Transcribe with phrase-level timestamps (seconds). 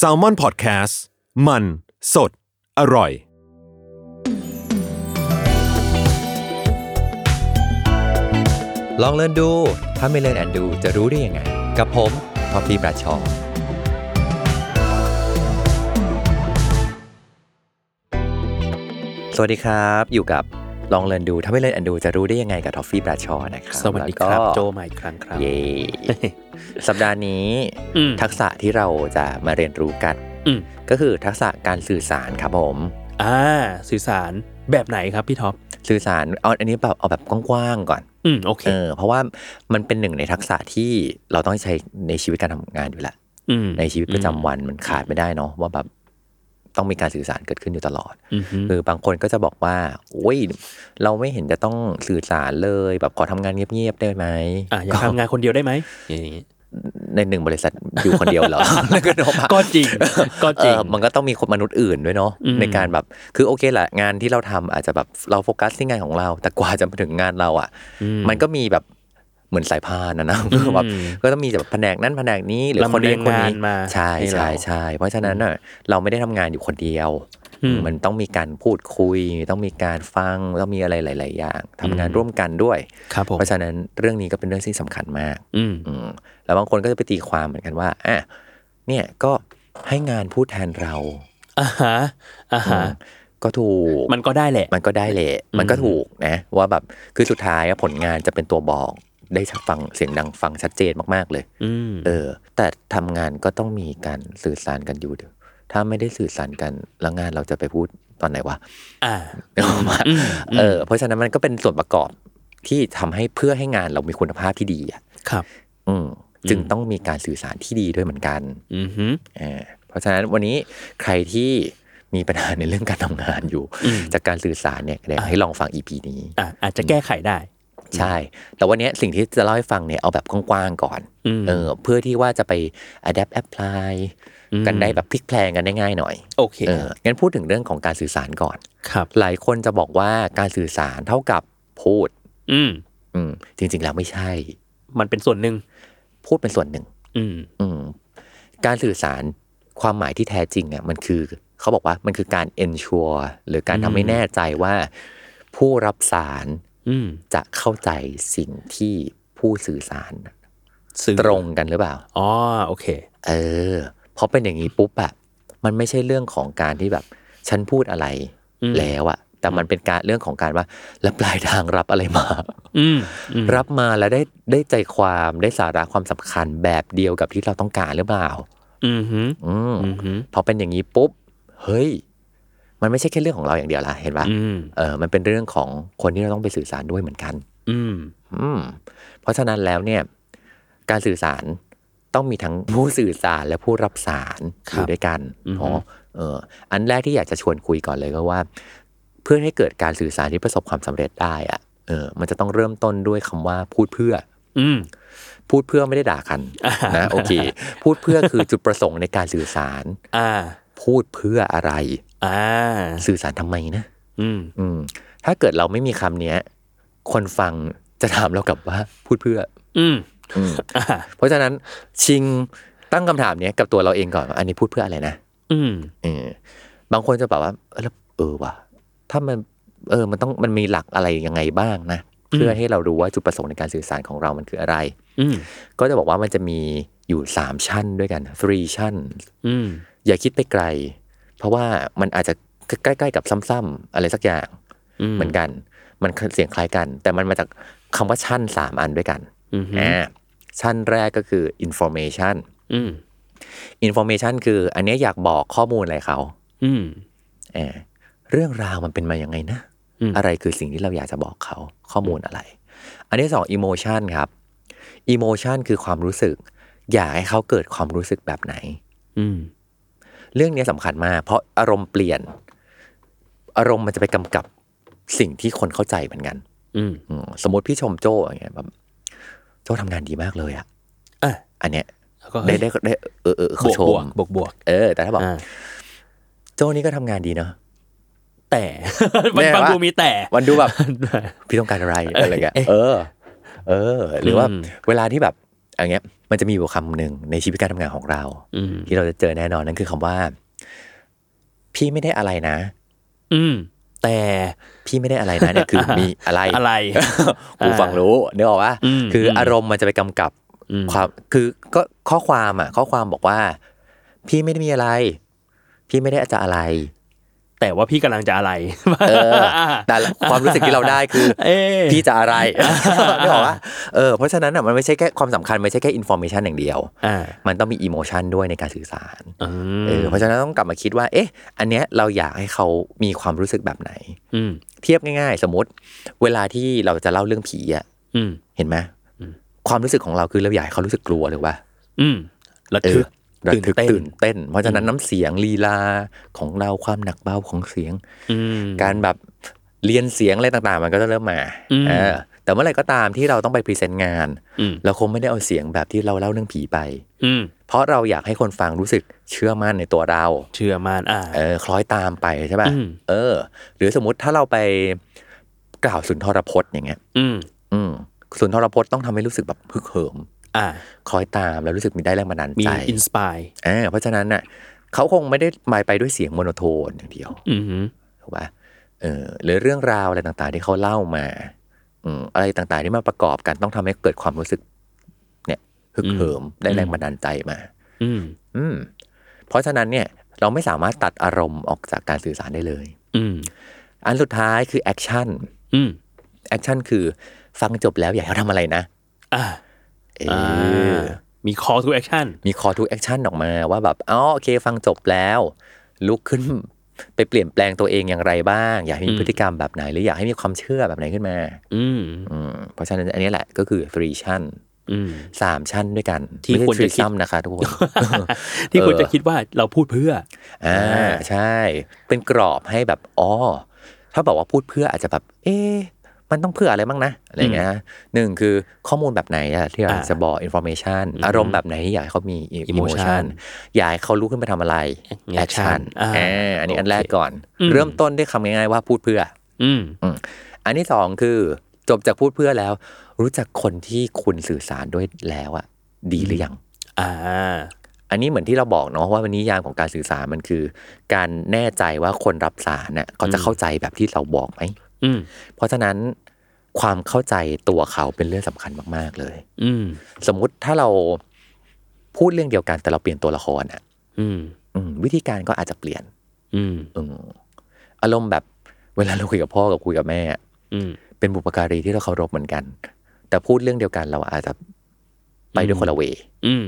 [0.00, 0.94] s a l m o n PODCAST
[1.46, 1.64] มัน
[2.14, 2.30] สด
[2.78, 3.12] อร่อย
[9.02, 9.50] ลอง Learn ดู
[9.98, 11.40] ถ้าไม่ Learn and Do จะรู้ได้ยังไง
[11.78, 12.10] กับผม
[12.52, 13.14] ท็อฟฟี่ แบรดชอว์
[19.36, 20.44] สวัสดีครับ อยู่กับ
[20.92, 25.56] ลอง Learn ดู ถ้าไม่ Learn and Do จะรู้ได้ยังไงกับท็อฟฟี่ แบรดชอว์นะครับสวัสดีครับแล้วก็โจใหม่อีกครั้งครับ เย่
[26.86, 27.46] สัปดาห์นี้
[27.96, 28.86] อืมทักษะที่เรา
[29.16, 30.14] จะมาเรียนรู้กัน
[30.46, 30.60] อืม
[30.90, 32.76] ก็คือทักษะการสื่อสารครับผม
[33.22, 33.38] อ่า
[33.90, 34.32] สื่อสาร
[34.72, 35.54] แบบไหนครับพี่ท็อฟ
[35.88, 39.20] สื่อสารเอาอันนี้แบบเอาแบบกว้างๆก่อน อืมโอเคเออเพราะว่า
[39.72, 40.90] มันเป็นหนึ่งในทักษะที่
[41.32, 41.72] เราต้องใช้
[42.08, 43.14] ในชีวิตการทำงานอยู่แล้ว
[43.50, 45.86] อืมในชีวิตประจำวันมันขาดไม่ได้เนาะว่าแบบ
[46.76, 49.76] ต้องมีการสื่อสารเกิดขึ้นอยู่ตลอดอืมฮึคือบางคนก็จะบอกว่า
[50.12, 50.38] โอ้ย
[51.02, 51.76] เราไม่เห็นจะต้อง
[52.08, 54.26] สื่อสารเลย แบบขอทำงานเงียบๆได้ไหม
[54.72, 55.72] อะอยากทำงานคนเดียวได้ไหม
[56.10, 56.42] อย่างนี้
[57.14, 59.86] ในหนึ่งบริษัทอยู่คนเดียวเหรอแล้วก็เนอะก็จริง
[60.44, 63.04] ก็จริงเออมันก็ต้องมีคนมนุษย์อื่นด้วยเนาะอืมในการแบบ
[63.36, 67.68] คือโอเคแหละงานที่เราทำอาจจะแบบเราโฟกัสที่งานของเรา แต่กว่าจะมาถึงงานเราอะ
[68.28, 68.84] มันก็มีแบบ
[69.52, 70.38] เหมือนสายพานนะนะ
[70.74, 70.84] แบบ
[71.22, 75.54] ก็ต้องมีแบบแผนกนั้นแผนกนี้หรือคนนี้ลำเลียงคนนี้งานมาใช่ให้เราใช่ใช่เพราะฉะนั้นน่ะ
[75.90, 77.10] เราไม่ได้ทำงานอยู่คนเดียว
[77.64, 82.78] อืมมันต้องมีการพูดคุย ต้องมีการฟังต้องมีอะไรหลาย ๆ อย่างทำงานร่วมกันด้วย
[83.14, 86.06] ครับผมเพราะฉะนั้นเรื่องนี้ก็เป็นเรื่องที่สำคัญมากอืมอืม
[86.44, 88.16] แล้วบางคนก็จะไปตีความเหมือนกันว่าอะ
[88.88, 89.32] เนี่ยก็
[89.88, 90.94] ให้งานพูดแทนเรา
[91.60, 91.96] อ่าฮะ
[92.52, 92.84] อ่าฮะ
[93.42, 96.82] ก็ถูกมันก็ได้แหละ มันก็ได้แหละ มันก็ถูกนะ ว่าแบบ
[97.16, 98.92] คือสุดท้ายอะผลงานจะเป็นตัวบอก
[99.34, 102.26] ได้ฟังเสียงดังฟังชัดเจนมากๆเลยอืมเออ
[102.56, 105.32] แต่ทำงานก็ต้องมีการสื่อสารกันอยู่เดี๋ยว
[105.72, 107.86] ถ้าไม่ได้สื่อสารกันแล้วงานเราจะไปพูด
[108.20, 108.56] ตอนไหนวะ
[109.04, 109.14] อ่า
[109.54, 109.98] นึกออกมา
[110.58, 112.10] เออ เพราะฉะนั้นมันก็เป็นส่วนประกอบ
[112.68, 115.00] ที่ทำให้เพื่อให้งานเรามีคุณภาพที่ดีอะ
[115.30, 115.44] ครับ
[115.88, 116.06] อืม
[116.50, 118.40] จึงต้องมีการสื่อสารที่ดีด้วยเหมือนกัน
[118.74, 119.06] อืมฮึ
[119.40, 120.56] อ่าเพราะฉะนั้นวันนี้
[121.02, 121.50] ใครที่
[122.14, 123.64] มีปัญหาในเรื่องการทำงานอยู่
[124.12, 127.38] จากการสื่อสารเนี่ยอยากให้ลองฟัง EP นี้อะอาจจะแก้ไขได้
[127.98, 128.14] ใช่
[128.56, 132.52] แต่วันนี้สิ่งที่จะเล่าให้ฟังเนี่ยเอาแบบกว้างๆก่อนอืมเออเพื่อที่ว่าจะไป
[133.10, 133.92] adapt apply
[134.66, 138.56] กันได้แบบพลิกแพลงกันได้ง่ายหน่อยโอเคเอองั้นพูดถึงเรื่องของการสื่อสารก่อน
[138.90, 141.42] ครับ หลายคนจะบอกว่าการสื่อสารเท่ากับ
[141.82, 142.08] พูด
[142.52, 142.70] อืม
[143.14, 144.30] อืมจริง ๆ แล้วไม่ใช่
[144.98, 145.54] มันเป็นส่วนหนึ่ง
[146.26, 146.84] พูดเป็นส่วนหนึ่ง
[147.16, 147.80] อืมอืม
[148.66, 149.22] การสื่อสาร
[149.80, 151.22] ความหมายที่แท้จริงอะมันคือ
[151.60, 154.74] เขาบอกว่ามันคือการ ensure หรือการทำให้แน่ใจว่า
[155.56, 156.71] ผู้รับสารอืม
[157.34, 157.90] จะเข้าใจ
[158.36, 158.94] สิ่งที่
[159.38, 160.12] ผู้สื่อสาร
[161.04, 162.28] สื่อตรงกันหรือเปล่าอ๋อ
[162.66, 162.86] โอเค
[163.26, 163.32] เอ
[163.72, 163.76] อ
[164.16, 165.12] พอเป็นอย่างนี้ปุ๊บอะ
[165.64, 167.04] มันไม่ใช่เรื่องของการที่แบบ
[167.48, 168.06] ฉันพูดอะไร
[168.62, 170.66] อืมแล้วอะแต่มันเป็นการเรื่องของการว่า
[171.02, 172.26] แล้วปลายทางรับอะไรมา
[172.78, 172.98] อืม
[173.34, 174.22] อืมรับมาแล้วได้
[174.52, 178.28] ได้ใจความได้สาระความสำคัญแบบเดียวกับที่เราต้องการหรือเปล่า
[178.86, 181.10] อืมฮึอืมอืมฮึพอเป็นอย่างนี้ปุ๊บ
[181.62, 181.90] เฮ้ย
[182.82, 185.68] มันไม่ใช่แค่เรื่องของเราอย่างเดียวละเห็นปะอืมเออมันเป็นเรื่องของ
[186.02, 187.34] คนที่เราต้องไปสื่อสารด้วยเหมือนกัน
[187.70, 187.94] อืม
[188.36, 188.60] อืม
[189.20, 190.00] เพราะฉะนั้นแล้วเนี่ย
[190.90, 191.42] การสื่อสาร
[192.14, 195.78] ต้องมีทั้งผู้สื่อสารและผู้รับสารอครับยู่ด้วยกันอือฮึเนาะ
[196.16, 196.36] เออ
[196.72, 198.40] อันแรกที่อยากจะชวนคุยก่อนเลยก็ว่า
[199.22, 204.14] เพื่อให้เกิดการสื่อสารที่ประสบความสำเร็จได้อะเออ มันจะต้องเริ่มต้นด้วยคำว่าพูดเพื่อ
[204.58, 204.78] อืม
[205.50, 206.40] พูดเพื่อไม่ได้ด่ากัน
[206.96, 207.32] นะโอเค
[207.82, 209.84] พูดเพื่อคือจุดประสงค์ในการสื่อสาร
[210.16, 210.30] อ่า
[210.82, 211.72] พูดเพื่ออะไร
[212.24, 212.38] อ่า
[213.06, 213.84] สื่อสารทำไมนะ
[214.20, 214.78] อืมอืม
[215.24, 216.36] ถ้าเกิดเราไม่มีคำเนี้ย
[217.12, 217.52] คนฟัง
[218.02, 219.38] จะถามเรากลับว่าพูดเพื่อ
[219.78, 219.96] อืม
[220.36, 220.84] อืมอ่า
[221.16, 221.52] เพราะฉะนั้น
[222.04, 222.22] ชิง
[222.92, 225.14] ตั้งคำถามเนี้ยกับตัวเราเองก่อนว่าอันนี้พูดเพื่ออะไรนะ
[225.52, 226.24] อืมเออ
[226.92, 228.52] บางคนจะแบบว่า เออแล้วเออว่ะ
[229.10, 229.36] ถ้ามัน
[229.90, 232.00] เออ มันต้องมันมีหลักอะไรยังไงบ้างนะ
[232.30, 234.76] เพื่อให้เรารู้ว่าจุดประสงค์ในการสื่อสารของเรามันคืออะไร
[235.20, 235.36] อืม
[235.78, 236.60] ก็จะบอกว่ามันจะมี
[237.08, 238.94] อยู่สามชั้นด้วยกัน three ชั้น
[239.46, 239.66] อืม
[240.06, 240.64] อย่าคิดไปไกล
[241.42, 241.66] เพราะว่า
[242.00, 242.34] มันอาจจะ
[242.84, 244.46] ใกล้ๆกับซ้ำๆอะไรสักอย่าง
[245.02, 245.48] อืมเหมือนกัน
[246.02, 247.48] มันเสียงคล้ายกัน แต่มันมาจาก
[247.96, 249.20] คำว่าชั้นสามอันด้วยกัน
[249.54, 249.92] อืมฮึอ่า
[250.60, 252.36] ชั้นแรกก็คือ information
[252.72, 252.90] อืม
[253.86, 256.18] information คือ อันเนี้ยอยากบอกข้อมูลอะไรเขา
[256.64, 256.82] อืม
[257.54, 257.74] เออ
[258.30, 259.60] เรื่องราวมันเป็นมาอย่างไงนะ
[260.00, 261.56] อืมอะไรคือสิ่งที่เราอยากจะบอกเขา
[261.92, 262.40] ข้อมูลอะไร
[263.08, 264.28] อันที่สอง emotion ครับ
[265.14, 266.36] emotion คือความรู้สึก
[266.92, 268.54] อยากให้เขาเกิดความรู้สึกแบบไหน
[269.18, 269.38] อืม
[270.36, 272.20] เรื่องนี้สำคัญมาก เพราะอารมณ์เปลี่ยน
[273.58, 274.44] อารมณ์มันจะไปกำกับ
[275.18, 276.36] สิ่งที่คนเข้าใจเหมือนกัน
[276.76, 278.68] อืมอืมสมมติพี่ชมโจ้อย่างเงี้ยแบบ
[279.64, 280.66] โจ้ทำงานดีมากเลยอะ
[281.24, 281.32] อะ
[281.62, 281.86] อันเนี้ย
[282.20, 282.92] แล้วก็ได้ได้ได้
[283.22, 285.38] เออเออบเขาวกชบวมกบวกบวกเออ แต่ถ้าบอกอ่า
[286.56, 287.50] โจ้นี่ก็ทำงานดีเนาะ
[288.50, 288.64] แต่
[289.36, 290.70] มันแน่ฟังวะดูมีแต่มันดูแบบ
[291.48, 292.94] พี่ต้องการอะไรอะไรเงี้ยเออ
[293.68, 295.34] เออ หรือว่าอืมเวลาที่แบบ
[295.76, 298.22] อย่างเงี้ย มันจะมีอยู่คำหนึ่งในชีวิตการทำงานของเรา
[298.56, 300.16] อืมที่เราจะเจอแน่นอนนั่นคือคำว่า
[301.74, 302.56] พี่ไม่ได้อะไรนะ
[303.34, 303.54] อืม
[304.02, 304.18] แต่
[304.86, 306.72] พี่ไม่ได้อะไรนะเนี่ยคือมีอะไรอะไร
[307.64, 310.30] กูฟังรู้เนื้อออกว่าอืมคืออารมณ์มันจะไปกำกับ
[310.72, 311.80] อืมความ คือก็
[312.10, 313.38] ข้อความอะ ข้อความบอกว่า
[314.28, 314.88] พี่ไม่ได้มีอะไร
[315.88, 316.58] พี่ไม่ได้จะอะไร
[317.62, 318.52] แต่ว่าพี่กำลังจะอะไร
[319.08, 319.40] เออ
[319.88, 319.96] แต่
[320.30, 322.34] ความรู้สึกที่เราได้คือเอ๊ะพี่จะอะไร
[323.20, 323.56] นึกออกป่ะ
[323.96, 327.16] เออเพราะฉะนั้นอะมันไม่ใช่แค่ความสำคัญไม่ใช่แค่ information อย่างเดียวอ่า
[327.46, 329.48] มันต้องมี emotion ด้วยในการสื่อสารอื
[329.82, 331.28] มเออเพราะฉะนั้นต้องกลับมาคิดว่า เอ๊ะ
[331.58, 332.66] อันเนี้ยเราอยากให้เขา
[333.04, 333.92] มีความรู้สึกแบบไหน
[334.34, 334.50] อืม
[334.82, 335.68] เทียบง่ายๆ สมมติ
[336.22, 337.84] เวลาที่เราจะเล่าเรื่องผีอะ
[338.16, 338.76] อืมเห็นไหม
[339.68, 341.54] ความรู้สึกของเราคือเราอยากให้เขารู้สึกกลัวหรือว่า
[342.00, 342.16] อืม
[342.74, 343.06] ระเอทึอก
[343.48, 345.78] ระทึกตื่ตื่นนเต้นเต้น เพราะฉะนั้นน้ำเสียงลีลา
[346.38, 347.92] ของเราความหนักเบาของเสียง
[348.30, 349.16] อืมการแบบ
[349.86, 351.40] เรียนเสียงอะไรต่างๆ มันก็จะเริ่มมา
[351.72, 354.28] อืมเออแต่เมื่อไหร่ก็ตามที่เราต้องไปพรีเซนต์งาน
[354.60, 356.78] อืมเราคงไม่ได้เอาเสียงแบบที่เราเล่าเรื่องผีไป
[357.24, 360.24] อืมเพราะเราอยากให้คนฟังรู้สึกเชื่อมั่นในตัวเรา
[360.56, 363.34] เชื่อมั่นอ่าเออ คล้อยตามไปใช่ป่ะอืมเออ
[363.76, 364.56] หรือสมมุติถ้าเราไป
[365.84, 367.36] กล่าวสุนทรพจน์อย่างเงี้ย อืม
[367.72, 367.90] อืม
[368.40, 370.16] สุนทรพจน์ต้องทำให้รู้สึกแบบฮึกเหิม
[370.56, 370.66] อ่า
[371.08, 374.42] คล้อยตามแล้วรู้สึกมีได้แรงบันดาลมีใจ inspire อ่าเพราะฉะนั้นน่ะ
[374.94, 377.62] เขาคงไม่ได้หมายไปด้วยเสียง monotone อย่างเดียวอืม
[378.22, 378.46] ถูกป่ะ
[379.00, 381.26] เออหรือเรื่องราวอะไรต่างๆ ที่เขาเล่ามา
[382.04, 384.60] อืมอะไรต่างๆที่มาประกอบกันต้องทำให้เกิดความรู้สึก
[385.46, 385.60] เนี่ย
[385.96, 387.58] ฮึกเหิมได้แรงบันดาลใจมา
[388.02, 388.20] อืม
[388.56, 388.74] อืม
[389.48, 390.06] เพราะฉะนั้นเนี่ย
[390.40, 393.34] เราไม่สามารถตัดอารมณ์ออกจากการสื่อสารได้เลย อืม
[394.06, 395.28] อันสุดท้ายคือ action
[395.74, 395.90] อืม
[396.48, 397.04] action คือ
[397.60, 398.82] ฟังจบแล้วอยากให้เขาทำอะไรนะ
[399.34, 399.71] อ่าเออ่อา
[401.46, 405.40] มี call to action มี call to action ออกมาว่าแบบอ๋อโอเค ฟังจบแล้ว
[406.08, 406.42] ลุกขึ้น
[407.14, 411.36] ไปเปลี่ยนแปลงตัวเองอย่างไรบ้าง อยากให้มีพฤติกรรมแบบไหน หรืออยากให้มีความเชื่อแบบไหนขึ้นมา
[411.74, 414.42] อืมอืมเพราะฉะนั้นอันนี้แหละก็คือ three ชั้น
[414.90, 415.10] อืม
[415.42, 417.64] สามชั้นด้วยกัน ที่ไม่ใช่ควรจะคิด threesome นะคะทุกคน
[418.72, 420.12] ที่คุณเออจะคิดว่าเราพูดเพื่อ
[420.66, 421.54] อ่าอ่าใช่
[422.08, 423.30] เป็นกรอบให้แบบอ๋อ
[424.14, 425.76] ถ้าบอกว่าพูดเพื่ออาจจะแบบ เอ๊ะ
[426.32, 427.68] มันต้องเพื่ออะไรบ้างนะอะไรอย่างเงี้ย
[428.14, 428.54] หนึ่งคือ
[428.88, 433.22] ข้อมูลแบบไหนอะที่เราอ่าจะบอก information อารมณ์แบบไหนที่อยากให้เขามี Emotion emotion
[433.76, 434.76] อยากให้เขาลุกขึ้นไปทำอะไร
[435.44, 437.30] Action action อ่าอ่าอันนี้อันโอเคแรกก่อน
[437.60, 439.20] อืมเริ่มต้นด้วยคำง่ายๆว่าพูดเพื่อ
[439.62, 440.14] อืมอืม
[440.64, 441.38] อันที่สองคือ
[441.88, 442.72] จบจากพูดเพื่อแล้ว
[443.20, 445.66] รู้จักคนที่คุณสื่อสารด้วยแล้วอะ
[446.12, 446.54] ดีหรือยัง
[447.00, 447.10] อ่า
[448.10, 450.62] อันนี้เหมือนที่เราบอกเนาะว่าวันนี้ยามของการสื่อสารมันคือ
[451.14, 454.91] การแน่ใจว่าคนรับสารเนี่ยเขาจะเข้าใจแบบที่เราบอกไหมอืม
[455.56, 455.96] เพราะฉะนั้น
[456.80, 457.34] ความเข้าใจ
[457.68, 459.84] ตัวเขาเป็นเรื่องสำคัญมาก ๆ เลย อืม
[460.26, 460.88] สมมุติถ้าเรา
[462.18, 463.80] พูดเรื่องเดียวกันแต่เราเปลี่ยนตัวละครอะ
[464.20, 464.38] อืม
[464.74, 466.02] อืมวิธีการก็อาจจะเปลี่ยน
[466.56, 467.14] อืมอืม
[468.02, 468.44] อารมณ์แบบ
[468.96, 470.40] เวลาเราคุยกับพ่อกับคุยกับแม่อะ
[470.74, 472.64] อืมเป็นบุปการีที่เราเคารพเหมือนกัน
[473.28, 474.52] แต่พูดเรื่องเดียวกันเราอาจจะ
[475.54, 476.02] ไปด้วยคนละเว
[476.46, 476.66] อืม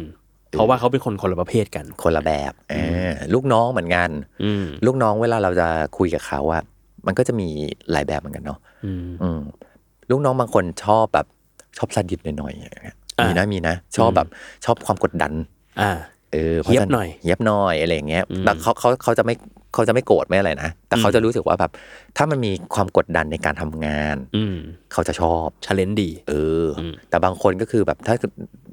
[0.51, 4.11] เพราะว่าเขาเป็นคนคนละประเภทกัน คนละแบบอ่าลูกน้องเหมือนกัน
[4.45, 5.69] อืมลูกน้องเวลาเราจะ
[5.99, 6.63] คุยกับเขาอะ
[7.07, 7.49] มันก็จะมี
[7.93, 9.41] หลายแบบเหมือนกันเนาะอืมอืม
[10.11, 11.27] ลูกน้องบางคนชอบแบบ
[11.79, 14.29] ชอบซาดิสหน่อยๆอย่างเงี้ยอ่ามีมีนะมีนะ ชอบแบบ
[14.65, 15.33] ชอบความกดดัน
[15.81, 15.91] อ่า
[16.35, 19.35] เออเหี้ยบหน่อยเย็บหน่อยอะไรอย่างเงี้ยอืมแต่เขาเขาเขาจะไม่
[19.75, 21.71] เขาจะไม่โกรธไม่อะไรนะ แต่เขาจะรู้สึกว่าแบบ
[22.17, 24.57] ถ้ามันมีความกดดันในการทำงาน อืม
[24.93, 28.15] เขาจะชอบชาเลนดี เอออมแต่บางคนก็คือแบบถ้า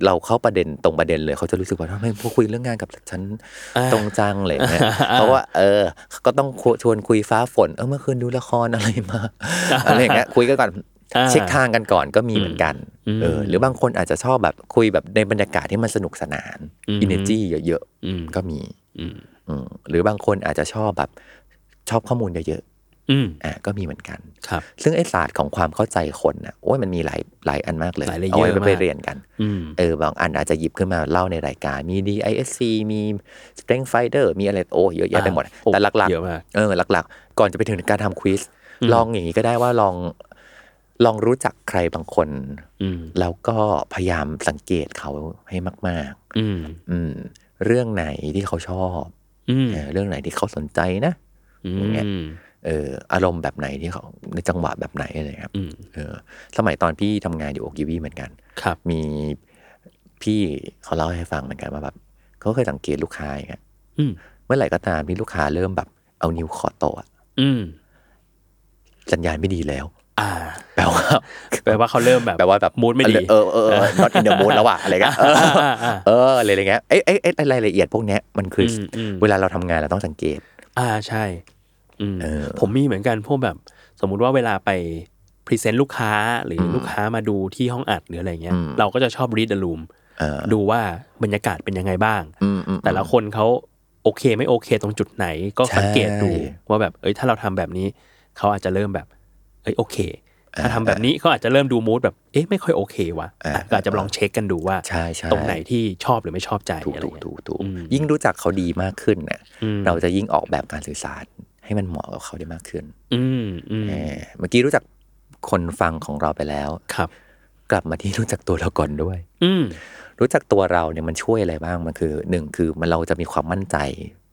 [0.06, 3.22] เราเข้าประเด็นตรงประเด็นเลย เขาจะรู้สึกว่าทำไมพวกคุยเรื่องงานกับฉัน
[3.78, 5.82] อ่าตรงจังเลยเนี่ยอ่าเพราะว่า เออ
[6.26, 6.48] ก็ต้อง
[6.84, 9.22] ชวนคุยฟ้าฝน เออเมื่อคืนดูละครอะไรมา
[9.88, 10.84] อะไรอย่างเงี้ยคุยกันก่อนอ่า
[11.32, 12.76] เช็คทางกันก่อนก็มีเหมือนกัน
[13.08, 16.58] อืมเออหรือบางคนอาจจะชอบแบบคุยแบบในบรรยากาศที่มันสนุกสนาน
[16.90, 18.60] อืม energy เยอะอืมๆก็มี
[19.00, 21.10] อืมอืมหรือบางคนอาจจะชอบแบบ
[21.90, 22.64] ชอบข้อมูลเยอะ
[23.12, 32.60] อืมๆอ่าก็มีเหมือนกันครับ ซึ่งไอ้ศาสตร์ของความเข้าใจคนน่ะโอ้ยมันมีหลายหลายอันมากเลยหลาย layer เอาไว้ไปมากเรียนกันอืมเออบางอันอาจจะหยิบขึ้นมาเล่าในรายการมี DISC
[32.92, 33.02] มี
[33.60, 38.42] Strength Finder มีอะไรโอ้เยอะแยะไปหมดโอ้แต่หลักเยอะมากๆเออหลัก ๆ ก่อนจะไปถึงการทำควิส
[38.94, 39.96] ลองอย่างนี้ก็ได้ว่าลอง
[41.06, 42.30] ลองรู้จักใครบางคน
[42.82, 43.58] อืมแล้วก็
[43.94, 45.12] พยายามสังเกตเขา
[45.50, 45.58] ให้
[45.88, 47.14] มากอืมๆอืม
[47.66, 48.06] เรื่องไหน
[48.36, 49.04] ที่เขาชอบ
[49.50, 51.14] อืมเออเรื่องไหนที่เขาสนใจนะ
[51.78, 52.24] อย่างเงี้ยอืม
[52.66, 56.14] เอออารมณ์แบบไหนที่เขาในจังหวะแบบไหนอะไรครับอืมเออ
[56.58, 58.30] สมัยตอนพี่ทำงานอยู่โอกิวีเหมือนกัน
[58.62, 59.02] ครับ มี
[60.22, 60.40] พี่
[60.84, 61.96] เขาเล่าให้ฟังเหมือนกันว่าแบบ
[62.40, 63.62] เขาเคยสังเกตลูกค้าอย่างเงี้ย
[63.98, 64.12] อืม
[64.46, 67.08] เมื่อไหร่ก็ตามที่ลูกค้าเริ่มแบบเอานิ้วเคาะโต๊ะอะ
[67.42, 67.62] อืม
[69.14, 69.86] สัญญาณไม่ดีแล้ว
[70.20, 70.30] อ่า
[70.76, 71.04] แปลว่า
[71.64, 80.40] แปลว่าเขาเริ่มแบบแปลว่าแบบ mood ไม่ดีเออเออเออ not in the mood แล้วอะอะไรเงี้ยเอออ่าอ่าเอออะไรอย่างเงี้ยเอ้ยเอ้ยเอ้ยรายละเอียดพวกเนี้ยมันคืออมอืมเวลาเราทำงานเราต้องสังเกต
[80.80, 81.24] อ่าใช่
[82.02, 83.56] อืมเออผมมีเหมือนกันพวกแบบ
[84.02, 84.70] สมมุติว่าเวลาไป
[85.48, 86.12] present ลูกค้า
[86.46, 89.82] หรืออมลูกค้ามาดูที่ห้องอัดหรืออะไรเงี้ยอืมเราก็จะชอบ read the room
[90.20, 90.82] เออดูว่า
[91.24, 93.46] บรรยากาศเป็นยังไงบ้างอืมอืมแต่ละคนเขา
[94.04, 95.28] โอเคไม่โอเคตรงจุดไหน
[95.58, 97.88] ก็สังเกตดูใช่ว่าแบบเอ้ยถ้าเราทำแบบนี้
[98.38, 99.08] เขาอาจจะเริ่มแบบ
[99.64, 99.98] เอ้ยโอเค
[100.64, 111.26] ถ้าทำแบบนี้เขาอาจจะเริ่มดูมูดแบบเอ๊ะไม่ค่อยโอเควะอะก็อาจจะลองเช็คกันดูว่าใช่ใช่ตรงไหนที่ชอบหรือไม่ชอบใจถูกอะไรถูกเงี้ยถูกถูกอืมยิ่งรู้จักเขาดีมากขึ้นเนี่ยอืมเราจะยิ่งออกแบบการสื่อสาร
[111.66, 114.84] ให้มันเหมาะกับเขาได้มากขึ้น อืมอืมเออเมื่อกี้รู้จัก
[115.50, 117.10] คนฟังของเราไปแล้วครับ
[117.72, 119.64] กลับมาที่รู้จักตัวเราก่อนด้วย อืม
[120.20, 123.78] รู้จักตัวเราเนี่ยมันช่วยอะไรบ้างมันคือหนึ่งคือมันเราจะมีความมั่นใจ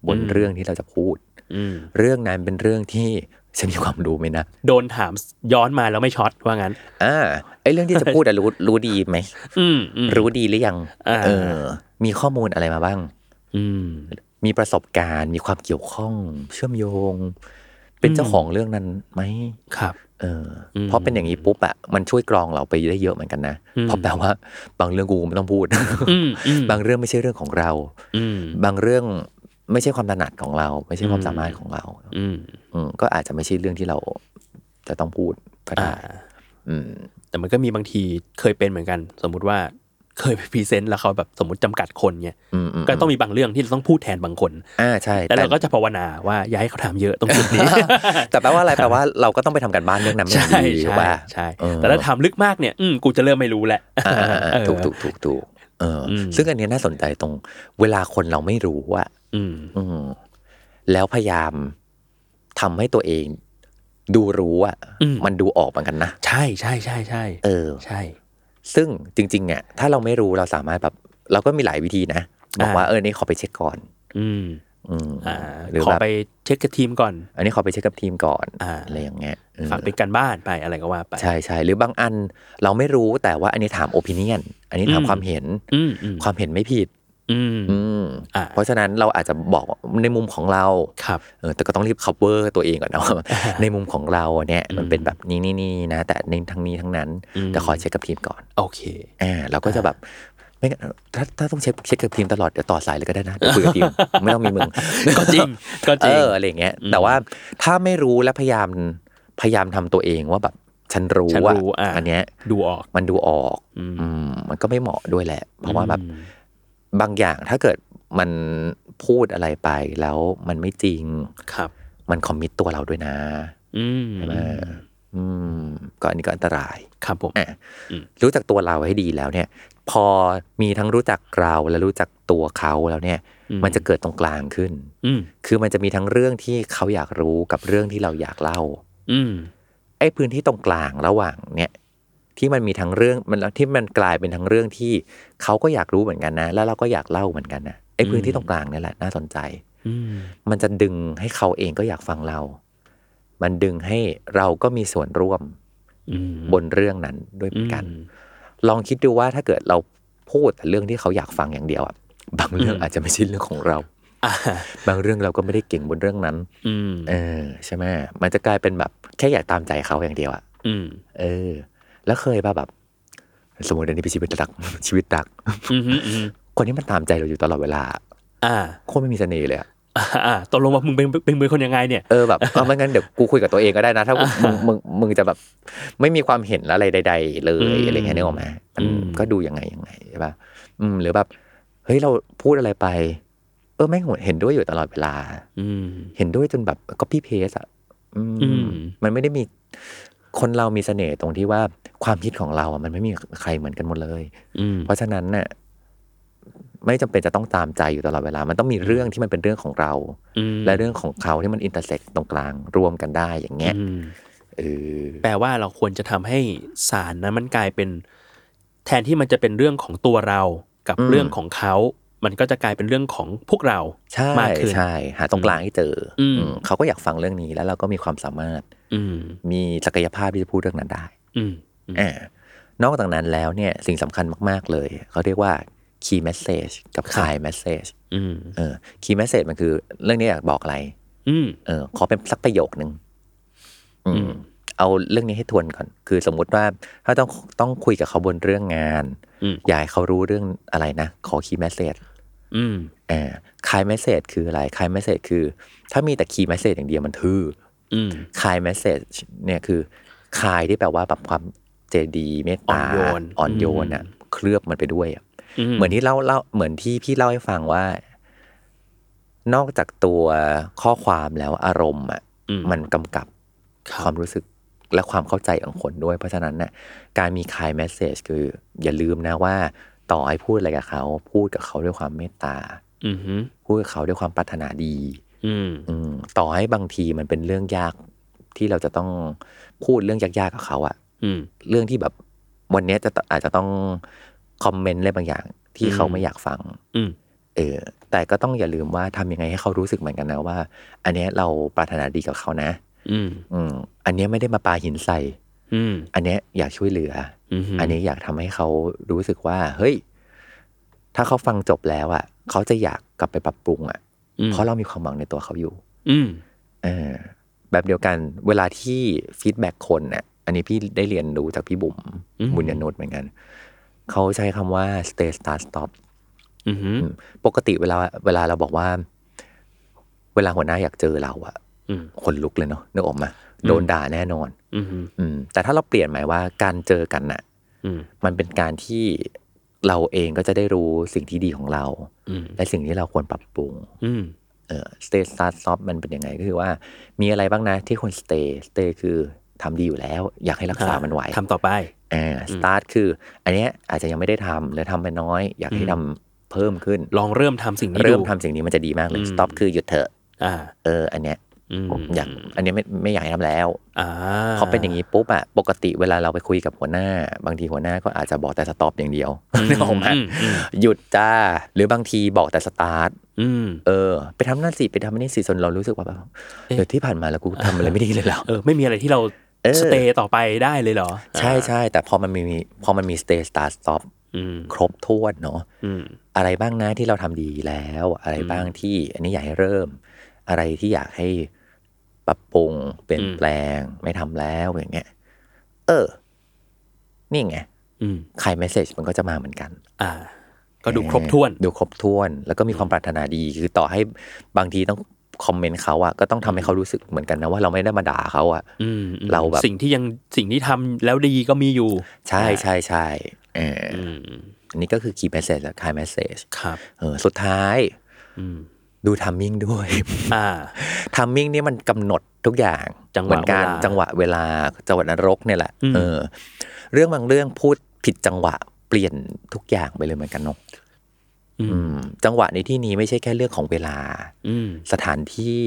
[0.06, 1.16] บนอืมเรื่องที่เราจะพูด
[1.54, 3.10] อืมเรื่องนั้นเป็นเรื่องที่
[3.58, 5.12] ฉันมีความรู้ไหมนะ โดนถาม
[5.52, 6.72] ย้อนมาแล้วไม่ช็อตว่างั้น
[7.04, 7.16] อ่า
[7.62, 9.16] ไอ้เรื่องที่จะพูดอะรู้รู้ดีไหม
[9.58, 10.76] อืมอืมรู้ดีหรือยัง
[11.08, 11.58] อ่าเออ
[12.04, 12.98] มีข้อมูลอะไรมาบ้าง
[13.56, 13.86] อืม
[14.44, 16.14] มีประสบการณ์ มีความเกี่ยวข้อง
[16.54, 17.14] เชื่อมโยง
[18.00, 19.20] เป็นเจ้าของเรื่องนั้นไหม
[19.78, 20.46] ครับ เออ
[20.76, 24.30] อมเพราะเป็นอย่างนี้ปุ๊บอะมันช่วยกรองเราไปได้เยอะเหมือนกันนะอืมเพราะแปลว่า
[24.80, 25.66] บางเรื่องกูไม่ต้องพูด
[26.10, 27.70] อืมอืมบางเรื่องไม่ใช่เรื่องของเรา
[28.16, 29.04] อืมบางเรื่อง
[29.72, 31.84] ไม่ใช่ความถนัดของเรา ไม่ใช่ความอืมสามารถของเรา
[32.16, 32.36] อืม
[32.74, 33.98] อืมก็อาจจะไม่ใช่เรื่องที่เรา
[34.88, 35.32] จะต้องพูด
[35.68, 36.10] ก็อ่าได้
[36.68, 36.88] อืม
[37.28, 38.02] แต่มันก็มีบางที
[38.40, 39.58] เคยเป็นเหมือนกัน สมมุติว่า
[40.20, 47.66] เคยไปพรีเซนต์แล้วเขาแบบสมมติจำกัดคนเนี่ยอืมอืมก็ต้องมีบางเรื่องที่เราต้องพูดแทนบางคนอ่าใช่แล้วเราก็จะภาวนาว่าอย่าให้เขาถามเยอะตรงจุดนี้
[48.30, 55.42] แต่แปลว่าอะไรแปลว่าเราก็ต้องไปทำการบ้านเรื่องนั้นใช่ให้ดีใช่ว่าใช่เออแต่ถ้าถามลึกมากเนี่ยอืมกูจะเริ่มไม่รู้แหละอ่าอ่าอ่าเออถูกถูกถูกถูก
[55.80, 57.32] เอออมซึ่งอันเนี้ยน่าสนใจตรง
[57.80, 59.04] เวลาคนเราไม่รู้ว่า
[59.34, 60.04] อืม อืม
[60.92, 61.52] แล้วพยายาม
[62.60, 63.26] ทำให้ตัวเอง
[64.14, 68.00] ดูรู้อะอืมมันดูออกเหมือนกันนะ ใช่ใช่ใช่ใช่เออ ใช่
[68.74, 70.94] ซึ่งจริงๆอะถ้าเราไม่รู้เราสามารถแบบ
[71.32, 72.20] เราก็มีหลายวิธีนะ
[72.60, 73.78] บอกอ่าว่าเออนี่ขอไปเช็คก่อน
[74.18, 74.44] อืม
[74.90, 75.36] อืมอ่า
[75.70, 76.06] หรือขอแบบไป
[76.44, 82.14] เช็คกับทีมก่อน อันนี้ขอไปเช็คกับทีมก่อนอ่าอะไรอย่างเงี้ยเออฝากเป็นการบ้านไปอะไรก็ว่าไป ใช่ใช่หรือบางอัน
[82.62, 84.40] เราไม่รู้แต่ว่าอันนี้ถามโอปิเนียน
[84.70, 86.88] อันนี้ถามอืมความเห็นอืมอืมความเห็นไม่ผิด
[87.32, 88.04] อืมอืม
[88.36, 89.64] อ่าเพราะฉะนั้นเราอาจจะบอก
[90.02, 90.64] ในมุมของเรา
[91.04, 93.14] ครับเออแต่ก็ต้องรีบ cover ตัวเองก่อนนะว่า
[93.60, 98.80] ในมุมของเราเนี่ยมันอืมเป็นแบบนี้นี่นี่นะแต่ในทั้งนี้ทั้งนั้นอืมแต่ขอเช็คกับทีมก่อน โอเค
[99.22, 99.96] อ่าเราก็จะแบบ
[100.58, 100.80] ไม่งั้น
[101.14, 103.90] ถ้าถ้าต้องเช็คเช็คกับทีมตลอดเดี๋ยวต่อสายเลยก็ได้นะเดี๋ยวคุยกับทีม
[104.22, 104.68] ไม่ต้องมีมึง
[105.18, 105.48] ก็จริง
[105.88, 107.14] ก็จริงเอออะไรอย่างเงี้ย แต่ว่า
[107.62, 108.68] ถ้าไม่รู้และพยายาม
[109.40, 110.54] พยายามทำตัวเองว่าแบบ
[110.92, 116.20] ฉันรู้ฉันว่ารู้อะอันเนี้ยดูออกมันดูออกอืมอืมมันก็ไม่เหมาะด้วยแหละ เพราะว่าแบบอืม
[117.00, 117.76] บางอย่างถ้าเกิด
[118.18, 118.30] มัน
[119.04, 121.02] พูดอะไรไปแล้วมันไม่จริง
[121.54, 121.70] ครับ
[122.10, 123.14] มันคอมมิตตัวเราด้วยนะ
[123.78, 124.36] อืมใช่ไหม
[125.16, 125.24] อื
[125.60, 125.62] ม
[126.00, 127.48] ก็อันนี้ก็อันตรายครับผมอะ
[127.90, 129.46] อืมรู้จักตัวเราให้ดีแล้วเนี่ย
[129.90, 130.06] พอ
[130.62, 133.18] มีทั้งรู้จักเราและรู้จักตัวเขาแล้วเนี่ย
[133.64, 134.72] มันจะเกิดตรงกลางขึ้น
[135.06, 138.60] อืมคือมันจะมีทั้งเรื่องที่เขาอยากรู้กับเรื่องที่เราอยากเล่า
[139.12, 139.32] อืม
[139.98, 141.70] ไอ้พื้นที่ตรงกลางระหว่างเนี่ย
[142.38, 144.92] ที่มันมีทั้งเรื่องมันที่มันกลายเป็นทั้งเรื่องที่
[145.42, 149.38] เขาก็อยากรู้เหมือนกันนะ แล้วเราก็อยากเล่าเหมือนกันนะไอ้พื้นที่ตรงกลางนี่แหละน่าสนใจ
[149.86, 150.12] อืม
[150.50, 152.38] มันจะดึงให้เขาเองก็อยากฟังเรา
[153.42, 153.98] มันดึงให้
[154.36, 155.40] เราก็มีส่วนร่วม
[156.10, 158.02] อืมบนเรื่องนั้นด้วยเหมือนกันอืม
[158.68, 159.76] ลองคิดดูว่าถ้าเกิดเรา
[160.32, 161.94] พูดแต่เรื่องที่เขาอยากฟังอย่างเดียวอะ
[162.38, 163.76] บางเรื่องอืมอาจจะไม่ใช่เรื่องของเรา
[164.24, 164.32] อ่า
[164.88, 167.84] บางเรื่องเราก็ไม่ได้เก่งบนเรื่องนั้นอืมเออ ใช่ไหม
[168.22, 170.84] มันจะกลายเป็นแบบแค่อยากตามใจเขาอย่างเดียวอะอืม
[171.20, 171.52] เออ
[172.06, 172.68] แล้วเคยป่ะแบบ
[173.68, 174.50] สมมติอันนี้เป็นชีวิตรัก
[174.86, 175.26] ชีวิตรัก
[175.72, 176.24] อืมอืม
[176.56, 177.82] คนที่มันตามใจเราอยู่ตลอดเวลา
[178.44, 179.76] อ่าโคตรไม่มีเสน่ห์เลยอะอ่าอ่า
[180.52, 184.14] ตกลงว่ามึงเป็นเป็นมือคนยังไงเนี่ยเออแบบเอาไม่งั้นเดี๋ยวกูคุยกับตัวเองก็ได้นะ ถ้า
[184.44, 185.38] มึงมึงมึงจะแบบ
[186.00, 190.32] ไม่มีความเห็นอะไรใด ๆ เลอืยมอะไรเงี้ยนึกออกไหมมันอืมก็ดูยังไงยังไงใช่ป่ะ
[190.80, 191.26] อืมหรือแบบ
[191.84, 192.10] เฮ้ยเรา
[192.42, 192.86] พูดอะไรไป
[193.76, 195.14] เออไม่งเห็นด้วยอยู่ตลอดเวลา
[195.60, 195.86] อืม
[196.18, 197.66] เห็นด้วยจนแบบก็พี่เพสอะ
[198.16, 198.64] อืมอืม
[199.02, 199.42] มันไม่ได้มี
[200.40, 201.60] คนเรามีเสน่ห์ตรงที่ว่า
[202.04, 204.22] ความคิดของเราอะมันไม่มีใครเหมือนกันหมดเลย
[204.60, 205.46] อืมเพราะฉะนั้นเนี่ย
[206.88, 209.92] ไม่จำเป็นจะต้องตามใจอยู่ตลอดเวลา มันต้องมีเรื่องที่มันเป็นเรื่องของเรา
[210.38, 213.98] อืมและเรื่องของเขาที่มันอินเตอร์เซ็กตรงกลางรวมกันได้อย่างเงี้ยอืม
[214.56, 214.62] เอ
[215.00, 216.40] อแปลว่าเราควรจะทำให้
[216.90, 217.88] สารนั้นมันกลายเป็น
[218.86, 220.42] แทนที่มันจะเป็นเรื่องของตัวเรา
[220.88, 221.74] กับเรื่องของเขา
[222.24, 223.80] มันก็จะกลายเป็นเรื่องของพวกเรา
[224.14, 228.62] ใช่มากขึ้นใช่หาตรงกลางให้เจออมอืมเขาก็อยากฟังเรื่องนี้แล้วเราก็มีความสามารถ
[228.94, 229.16] อืม
[229.50, 231.04] มีศักยภาพที่จะพูดเรื่องนั้นได้
[231.36, 231.52] อืม
[231.88, 232.10] อืมอ่า
[232.82, 235.52] นอกจากนั้นแล้วเนี่ยสิ่งสำคัญมาก ๆ เลย เขาเรียกว่า
[236.04, 239.72] key message กับ high message อืมเออ key message มันคือ
[240.04, 240.76] เรื่องนี้อยากบอกอะไร
[241.28, 242.90] อืมเออ ขอเป็นสักประโยคนึง
[244.06, 244.30] อืม
[244.78, 246.64] เอาเรื่องนี้ให้ทวนก่อน คือสมมุติว่า
[247.06, 247.28] ถ้าต้อง
[247.60, 249.04] ต้องคุยกับเขาบนเรื่องงาน
[249.42, 251.98] อืมอยากให้เขารู้เรื่องอะไรนะขอ key message
[252.56, 252.76] อืม
[253.08, 253.30] เออ
[253.70, 255.44] high message คืออะไร high message คือ
[255.92, 257.40] ถ้ามีแต่ key message อย่างเดียวมันทื่อ
[257.94, 258.98] อืมคายแมสเซจ
[259.46, 259.80] เนี่ยคือ
[260.40, 261.42] คายที่แปลว่าแบบความ
[261.90, 264.02] เจดีเมตตาอ่อนโยนอ่อนโยนอะ
[264.32, 265.27] เคลือบมันไปด้วยอะอืม
[265.74, 267.84] เหมือนที่เล่าเล่าเหมือนที่พี่เล่าให้ฟังว่า
[269.54, 270.22] นอกจากตัว
[270.82, 273.26] ข้อความแล้วอารมณ์อะอืมมันกำกับ
[273.90, 274.44] ครับความรู้สึก
[274.94, 276.70] และความเข้าใจของคนด้วย เพราะฉะนั้นน่ะ
[277.18, 278.42] การมีคายแมสเซจคือ
[278.82, 279.54] อย่าลืมนะว่า
[280.12, 281.02] ต่อให้พูดอะไรกับเขา
[281.32, 282.56] พูดกับเขาด้วยความเมตตา
[283.06, 284.96] อืมฮึพูดกับเขาด้วยความปรารถนาดี
[285.46, 287.94] อืมอืมต่อให้บางทีมันเป็นเรื่องยาก
[288.56, 289.10] ที่เราจะต้อง
[289.84, 291.38] พูดเรื่องยากๆกับเขาอะอืม
[291.70, 292.12] เรื่องที่แบบ
[292.74, 293.68] วันเนี้ยจะอาจจะต้อง
[294.64, 295.44] คอมเมนต์อะไรบางอย่าง
[295.76, 296.58] ที่อืมเขาไม่อยากฟัง
[296.96, 297.10] อืม
[297.56, 297.76] เออ
[298.10, 300.56] แต่ก็ต้องอย่าลืมว่าทำยังไงให้เขารู้สึกเหมือนกันนะว่า
[301.04, 301.46] อันเนี้ยเรา
[301.76, 302.70] ปรารถนาดีกับเขานะ
[303.10, 303.72] อืม อืม
[304.06, 305.18] อันเนี้ยไม่ได้มาปาหินใส่
[305.74, 307.12] อืมอันเนี้ยอยากช่วยเหลือ
[307.52, 308.66] อืมฮึอันนี้อยากทำให้เขา
[309.10, 309.94] รู้สึกว่า เฮ้ย
[311.16, 313.98] ถ้าเขาฟังจบแล้วอะเขาจะอยากกลับไปปรับปรุงอะ
[314.40, 315.74] อืมเพราะเรามีความหวังในตัวเขาอยู่
[316.10, 316.28] อืม
[316.82, 317.10] เออ
[317.72, 319.00] แบบเดียวกัน เวลาที่
[319.40, 321.96] ฟีดแบ็กคนเนี่ยอันนี้พี่ได้เรียนรู้จากพี่บุ๋ม
[322.40, 323.24] อืมบุญญนุชเหมือนกัน
[324.10, 325.88] เขาใช้คำว่า stay start stop
[326.68, 327.12] อืมฮึอืม
[327.46, 327.96] ปกติเวลา
[328.26, 328.88] เวลาเราบอกว่า
[330.34, 331.56] เวลาหัวหน้าอยากเจอเราอะ
[331.90, 333.28] อืมคนลุกเลยเนาะนึกออกมา
[333.66, 337.42] โดนด่าแน่นอนอืมฮึอืมแต่ถ้าเราเปลี่ยนหมายว่าการเจอกันน่ะ
[337.84, 339.04] อืมมันเป็นการที่
[339.88, 341.84] เราเองก็จะได้รู้สิ่งที่ดีของเรา
[342.30, 343.72] อืมและสิ่งที่เราควรปรับปรุง
[344.04, 344.22] อืม
[344.68, 346.68] เออ stay start stop มันเป็นยังไงก็คือว่า
[347.20, 349.16] มีอะไรบ้างนะที่ควร stay stay คือ
[349.62, 351.68] ทำดีอยู่แล้ว อยากให้รักษามันไว้ทำต่อไป
[352.12, 353.08] เออ start คือ
[353.44, 360.08] อันเนี้ยอาจจะยังไม่ได้ทำหรือทำไปน้อย อยากให้ทำเพิ่มขึ้น ลองเริ่มทำสิ่งนี้ดูเริ่มทำสิ่งนี้มันจะดีมากเลยอืม stop คือหยุดเถอะ
[360.44, 361.38] อ่าเออ อันเนี้ย
[361.72, 363.68] อืมอยากอันเนี้ยไม่ไม่อยากให้ทำแล้ว
[364.00, 364.08] อ่า
[364.58, 367.06] พอเป็นอย่างนี้ปุ๊บอะปกติเวลาเราไปคุยกับหัวหน้า
[367.46, 369.30] บางทีหัวหน้าก็อาจจะบอกแต่ stop อย่างเดียว
[369.68, 371.30] นึกออกไหมอืมอืมหยุดจ้า
[371.74, 376.16] หรือบางทีบอกแต่ start อืมเออ ไปทำนั่นสิไปทำนี่สิจนเรารู้สึกว่าแบบ
[376.66, 379.30] เอ๊ะเดี๋ยวที่ผ่านมาแล้วกูทำอะไรไม่ดีเลยเหรอเออไม่มีอะไรที่เราเออ
[379.80, 382.42] สเตย์ต่อไปได้เลยเหรอ ใช่ใช่แต่พอมันมี
[382.84, 384.02] พอมันมี stay start stop
[384.36, 386.02] อืมครบถ้วนเนาะอืม
[386.36, 389.88] อะไรบ้างนะที่เราทำดีแล้ว อะไรบ้างที่อันนี้อยากให้เริ่ม
[390.48, 391.28] อะไรที่อยากให้
[392.26, 392.72] ปรับปรุง
[393.04, 395.08] เปลี่ยนอืมแปลง ไม่ทำแล้วอย่างเงี้ย
[395.86, 396.06] เออ
[397.32, 397.58] นี่ไง
[398.02, 399.70] อืมใครเมสเซจมันก็จะมาเหมือนกัน
[400.02, 400.12] อ่า
[400.84, 404.00] ก็ดูครบถ้วน ดูครบถ้วน แล้วก็มีความปรารถนาดี คือต่อให้
[404.58, 404.98] บางทีต้อง
[405.44, 410.04] คอมเมนต์เขาอะก็ต้องทำให้เขารู้สึกเหมือนกันนะว่าเราไม่ได้มาด่าเขาอะอืมอืมเราแบบสิ่งที่ยัง
[410.36, 411.90] สิ่งที่ทำแล้วดีก็มีอยู่
[412.28, 413.06] ใช่ใช่ใช่
[413.56, 414.18] เออออืม
[414.70, 417.78] อันนี้ก็คือ key message และ hidden message ครับเออสุดท้าย
[418.38, 418.58] อืม
[419.06, 419.88] ดู timing ด้วย
[420.34, 420.46] อ่า
[421.16, 422.84] timing นี่มันกำหนดทุกอย่าง
[423.16, 424.42] จังหวะเหมือนกันเวลาจังหวะเวลา
[424.88, 426.18] จังหวะนรกเนี่ยแหละอืมเออ
[426.92, 428.54] เรื่องบางเรื่องพูดผิดจังหวะ
[428.88, 429.14] เปลี่ยน
[429.54, 430.87] ทุกอย่างไปเลยเหมือนกันเนาะอืมอืม
[432.24, 433.98] จังหวะในที่นี้ไม่ใช่แค่เรื่องของเวลา
[434.48, 435.60] อืมสถานที่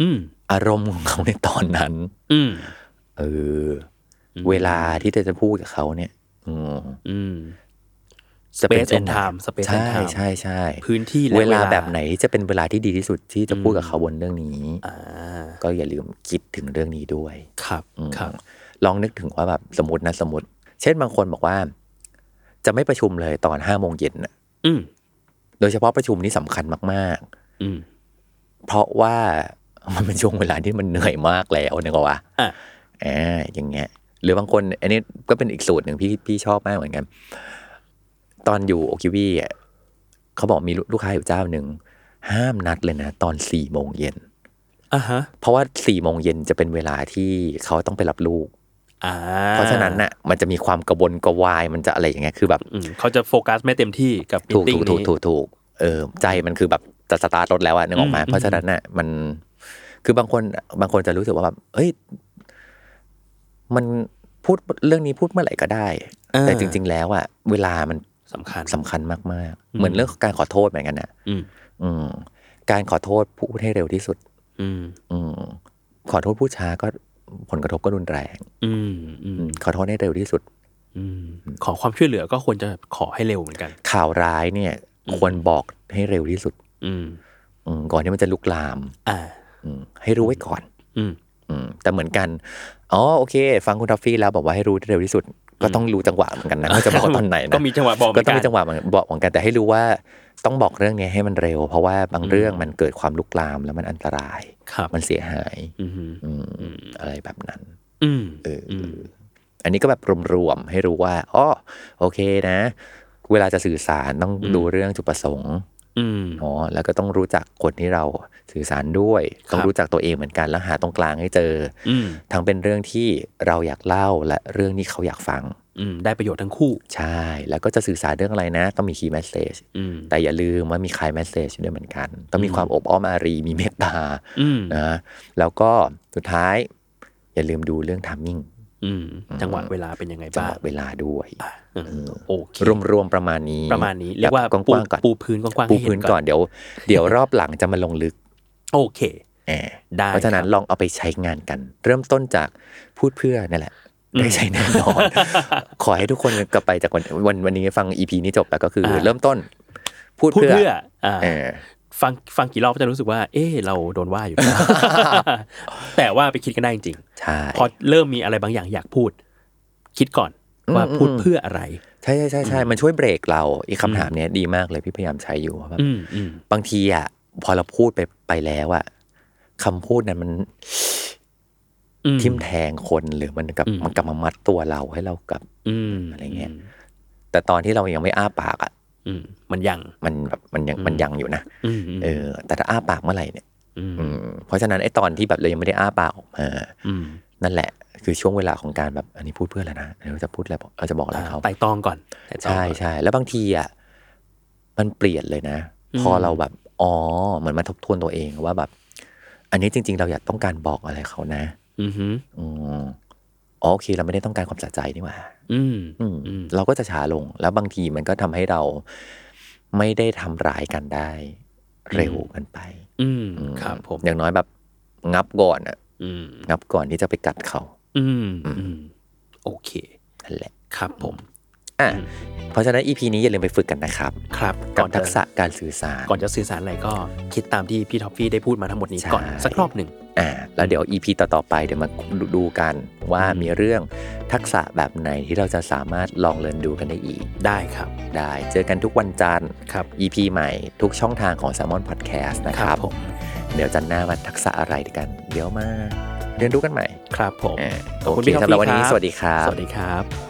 [0.00, 0.18] อืม
[0.52, 1.92] อารมณ์ของเขาในตอนนั้น
[2.32, 2.50] อืม
[3.18, 3.22] เอ
[3.66, 3.68] อ
[4.48, 6.10] เวลาที่จะพูดกับเขาเนี่ย
[6.46, 7.36] อืมอืม
[8.62, 14.96] จะเป็น Space ช่วง and ไหน time Space and ใช่ time ใช่ใช่พื้นที่และเวลาเวลาแบบไหนจะเป็นเวลาที่ดีที่สุดที่จะพูดกับเขาบนเรื่องนี้อ่า
[15.62, 18.32] ก็อย่าลืมคิดถึงเรื่องนี้ด้วย ครับอืมครับ
[18.84, 20.46] ลองนึกถึงว่าแบบสมมตินะสมมติ
[20.82, 21.56] เช่นบางคนบอกว่า
[22.64, 24.32] จะไม่ประชุมเลยตอนห้าโมงเย็นน่ะ
[24.66, 24.80] อืม
[25.60, 27.18] โดยเฉพาะประชุมนี่สำคัญมาก
[27.62, 29.16] อืมๆเพราะว่า
[29.94, 32.48] มันเป็นช่วงเวลาที่มันเหนื่อยมากแล้วนึกออกปะอะ
[33.04, 33.88] อ่าอย่างเงี้ย
[34.22, 37.04] หรือบางคน อันนี้ก็เป็นอีกสูตรหนึ่งพี่พี่ชอบมากเหมือนกัน
[38.48, 39.52] ตอนอยู่โอคิวีอะ
[40.36, 41.66] เขาบอกมีลูกค้าอยู่เจ้าหนึ่ง
[42.30, 44.16] ห้ามนัดเลยนะตอนสี่โมงเย็น
[44.94, 47.30] อ่าฮะ เพราะว่าสี่โมงเย็นจะเป็นเวลาที่
[47.64, 48.57] เขาต้องไปรับลูกอ่า
[49.52, 55.46] เพราะฉะนั้นน่ะมันจะมีความกระวนกระวายมันจะอะไรอย่างเงี้ยคือแบบอืมเขาจะโฟกัสไม่เต็มที่กับมิถูกติ้งถูกถูกนี้ถูกถูก
[55.80, 59.08] เออใจมันคือแบบจะสตาร์ทรถแล้วอะนึกออกมาอืมเพราะฉะนั้นน่ะมัน
[60.04, 60.42] คือบางคน
[60.80, 61.88] บางคนจะรู้สึกว่าแบบเอ้ย
[63.74, 63.84] มัน
[64.44, 64.56] พูด
[64.86, 65.88] เรื่องนี้พูดเมื่อไหร่ก็ได้
[66.40, 67.98] แต่จริง ๆ แล้วอะเวลามัน
[68.34, 69.00] สำคัญสำคัญ
[69.32, 71.42] มากๆ เหมือนเรื่องของการขอโทษเหมือนกันน่ะอืม
[71.82, 72.06] อืม
[72.70, 74.16] การขอโทษพูดให้เร็วที่สุด
[74.60, 74.82] อืม
[75.12, 75.40] อืม
[76.10, 76.86] ขอโทษผู้ช้าก็
[77.50, 78.92] ผลกระทบก็รุนแรงอืม
[79.24, 80.40] อืมอืมขอโทษให้เร็วที่สุด
[80.96, 81.22] อืม
[81.64, 84.72] ขอความช่วยเหลือก็ควรจะขอให้เร็วเหมือนกัน ข่าวร้ายเนี่ย
[85.16, 85.64] ควรบอก
[85.94, 86.54] ให้เร็วที่สุด
[86.86, 87.04] อืม
[87.66, 89.18] อืมก่อนที่มันจะลุกลาม อ่า
[89.64, 90.62] อืมให้รู้ไว้ก่อน
[90.96, 91.12] อืม
[91.48, 92.28] อืมแต่เหมือนกัน
[92.92, 93.34] อ๋อโอเค
[93.66, 95.24] ฟังคุณทัฟฟี่แล้วบอกว่าให้รู้เร็วที่สุด
[95.62, 99.82] ก็ต้องรู้จังหวะเหมือนกันนะว่าจะบอกตอนไหนนะก็มีจังหวะบอกเหมืก็อนต้องกันมีจังหวะเหมือนบอกเหมือนกันแต่ให้รู้ว่า
[100.44, 104.40] ต้องบอกเรื่องนี้ให้มันเร็ว เพราะว่าบางเรื่องมันเกิดความลุกลามแล้วมันอันตราย
[104.72, 106.30] ครับมันเสียหายอือหืออื
[106.74, 107.60] มอะไรแบบนั้น
[108.02, 108.94] อืมเอออม
[109.64, 110.00] อันนี้ก็แบบ
[110.32, 111.46] รวมๆให้รู้ว่าอ๋อ
[112.00, 112.58] โอเคนะ
[113.32, 115.54] เวลาจะสื่อสารต้องดูเรื่องจุดประสงค์
[115.98, 118.04] อืมเนาะแล้วก็ต้องรู้จักคนที่เรา
[118.52, 123.08] สื่อสารด้วยครับต้องรู้จักตัวเองเหมือนกันแล้วหาตรงกลางให้เจอออืมทั้งเป็นเรื่องที่
[123.46, 125.67] เราอยากเล่าและเรื่องที่เขาอยากฟังอืม
[126.04, 133.94] ได้ประโยชน์ทั้งคู่ ใช่ แล้วก็จะสื่อสารเรื่องอะไรนะ ต้องมี key message อืมแต่อย่าลืมว่ามี key message ด้วยเหมือนกัน ต้องมีความอบอ้อมอารีมีเมตตา
[134.40, 134.96] อืมนะ
[135.38, 135.70] แล้วก็
[136.16, 136.56] สุดท้าย
[137.34, 138.40] อย่าลืมดูเรื่อง timing
[138.84, 139.06] อืม
[139.42, 141.28] จังหวะเวลาเป็นยังไงจังบ้าหงวะเวลาด้วย
[141.76, 142.56] อืมโอเค
[142.90, 146.40] รวมๆประมาณนี้ประมาณนี้เรียกว่าแบบปูกว้างๆก่อนปูพื้นกว้างๆปูให้เห็พื้นก่อนเดี๋ยว
[146.88, 148.14] เดี๋ยวรอบหลังจะมาลงลึก
[148.74, 149.00] โอเค
[149.46, 152.48] แอบได้เพราะฉะนั้นครับลองเอาไปใช้งานกัน เริ่มต้นจาก
[152.98, 153.74] พูดเพื่อนั่นแหละ
[154.16, 155.02] ได้ใช้แน่นอน
[155.82, 159.36] ขอให้ทุกคนกลับไปจากวันวันวันนี้ฟังอีพีนี้จบแล้วก็คือ เริ่มต้น
[160.18, 160.70] พูดพูดเพื่อเพื่อ
[161.06, 161.46] อ่าเออ
[162.00, 164.58] ฟังฟังกี่รอบก็จะรู้สึกว่า เออเราโดนว่าอยู่นะ
[165.96, 169.10] แต่ว่าไปคิดกันได้จริงใช่ๆพอเริ่มมีอะไรบางอย่างอยากพูด
[169.98, 170.30] คิดก่อน
[170.76, 171.60] ว่าพูดเพื่ออะไร
[172.02, 177.06] ใช่ใช่ใช่ใช่มันช่วยเบรกเราอีกคำถามเนี้ยดีมากเลยพี่พยายามใช้อยู่ว่าแบบอืมอืมบางทีอะ
[177.44, 178.84] พอเราพูดไปไปแล้วอะ
[179.64, 180.46] คำพูดนั้นมันอืม
[182.22, 186.52] ทิ่มแทงคนหรือมันกับอืมมันกลับมามัดตัวเราให้เรากลับอืมอะไรเงี้ย
[187.30, 188.72] แต่ตอนที่เรายังไม่อ้าปากอะ
[189.06, 193.46] อืมมันยังมันแบบมันยังมันยังอยู่นะอืมอืมเออ แต่ถ้าอ้าปากเมื่อไหร่เนี่ย
[193.78, 196.46] อืมอืมเพราะฉะนั้นไอ้ตอนที่แบบเรายังไม่ได้อ้าปากออกมา
[196.86, 197.04] อืม
[197.42, 197.70] นั่นแหละ
[198.04, 203.68] คือช่วงเวลาของการแบบอันนี้พูดเพื่ออะไรนะอันนี้เราจะพูดอะไรบอกเราจะบอกอะไรอ่าเขาไต่ตองก่อนไต่ตองใช่ก่อนใช่แล้วบางทีอะ
[204.78, 205.58] มันเปลี่ยนเลยนะ
[205.94, 206.92] อืมพอเราแบบอ๋อ
[207.38, 208.70] เหมือนมาทบทวนตัวเองว่าแบบ
[209.50, 211.42] อันนี้จริง ๆ เราอยากต้องการบอกอะไรเขานะ
[211.80, 212.46] อือหืออื
[212.82, 212.84] ม
[213.62, 215.16] อ๋อโอเคเราไม่ได้ต้องการความสะใจนี่หว่า
[215.52, 218.60] อืม อืมอืม เราก็จะช้าลง แล้วบางทีมันก็ทำให้เรา
[219.78, 221.10] ไม่ได้ทำร้ายกันได้
[221.94, 222.58] เร็วเกันไป
[223.02, 224.46] อืม อืมครับผม อย่างน้อยแบบ
[225.14, 227.60] งับก่อนอะอืม งับก่อนที่จะไปกัดเขา
[227.98, 228.78] อืม อืม
[229.44, 229.70] โอเค
[230.22, 231.14] นั่นแหละ ครับผม
[231.80, 231.90] อะ
[232.52, 236.92] เพราะฉะนั้น EP นี้อย่าลืมไปฝึกกันนะครับ ครับกัก่บอนทัจะกษะการสื่อสาร ก่อนจะสื่อสารอะไรก็
[237.34, 239.88] คิดตามที่พี่ท็อฟฟี่ได้พูดมาทั้งหมดนี้ใช่ก่อนสักรอบหนึ่ง
[240.18, 241.88] อ่าแล้วเดี๋ยว EP ต่อๆไปเดี๋ยวมา
[242.20, 242.74] ดูดูกัน
[243.12, 243.80] ว่ามีเรื่อง
[244.32, 250.50] ทักษะแบบไหนที่เราจะสามารถลอง Learn ดูกันได้อีก ได้ครับ ได้เจอกันทุกวันจันทร์ครับ EP ใหม่
[250.82, 252.94] ทุกช่องทางของ Salmon Podcast นะครับผม
[253.54, 255.68] เดี๋ยวจันทร์หน้ามาทักษะอะไรกัน เดี๋ยวมา
[256.38, 256.86] เรียนรู้กันใหม่
[257.16, 257.70] ครับผมอ่า
[258.02, 260.27] ขอบคุณโอเคพี่ท็อฟสำหรับฟี่วันนี้ครับสวัสดีครับ สวัสดีครับ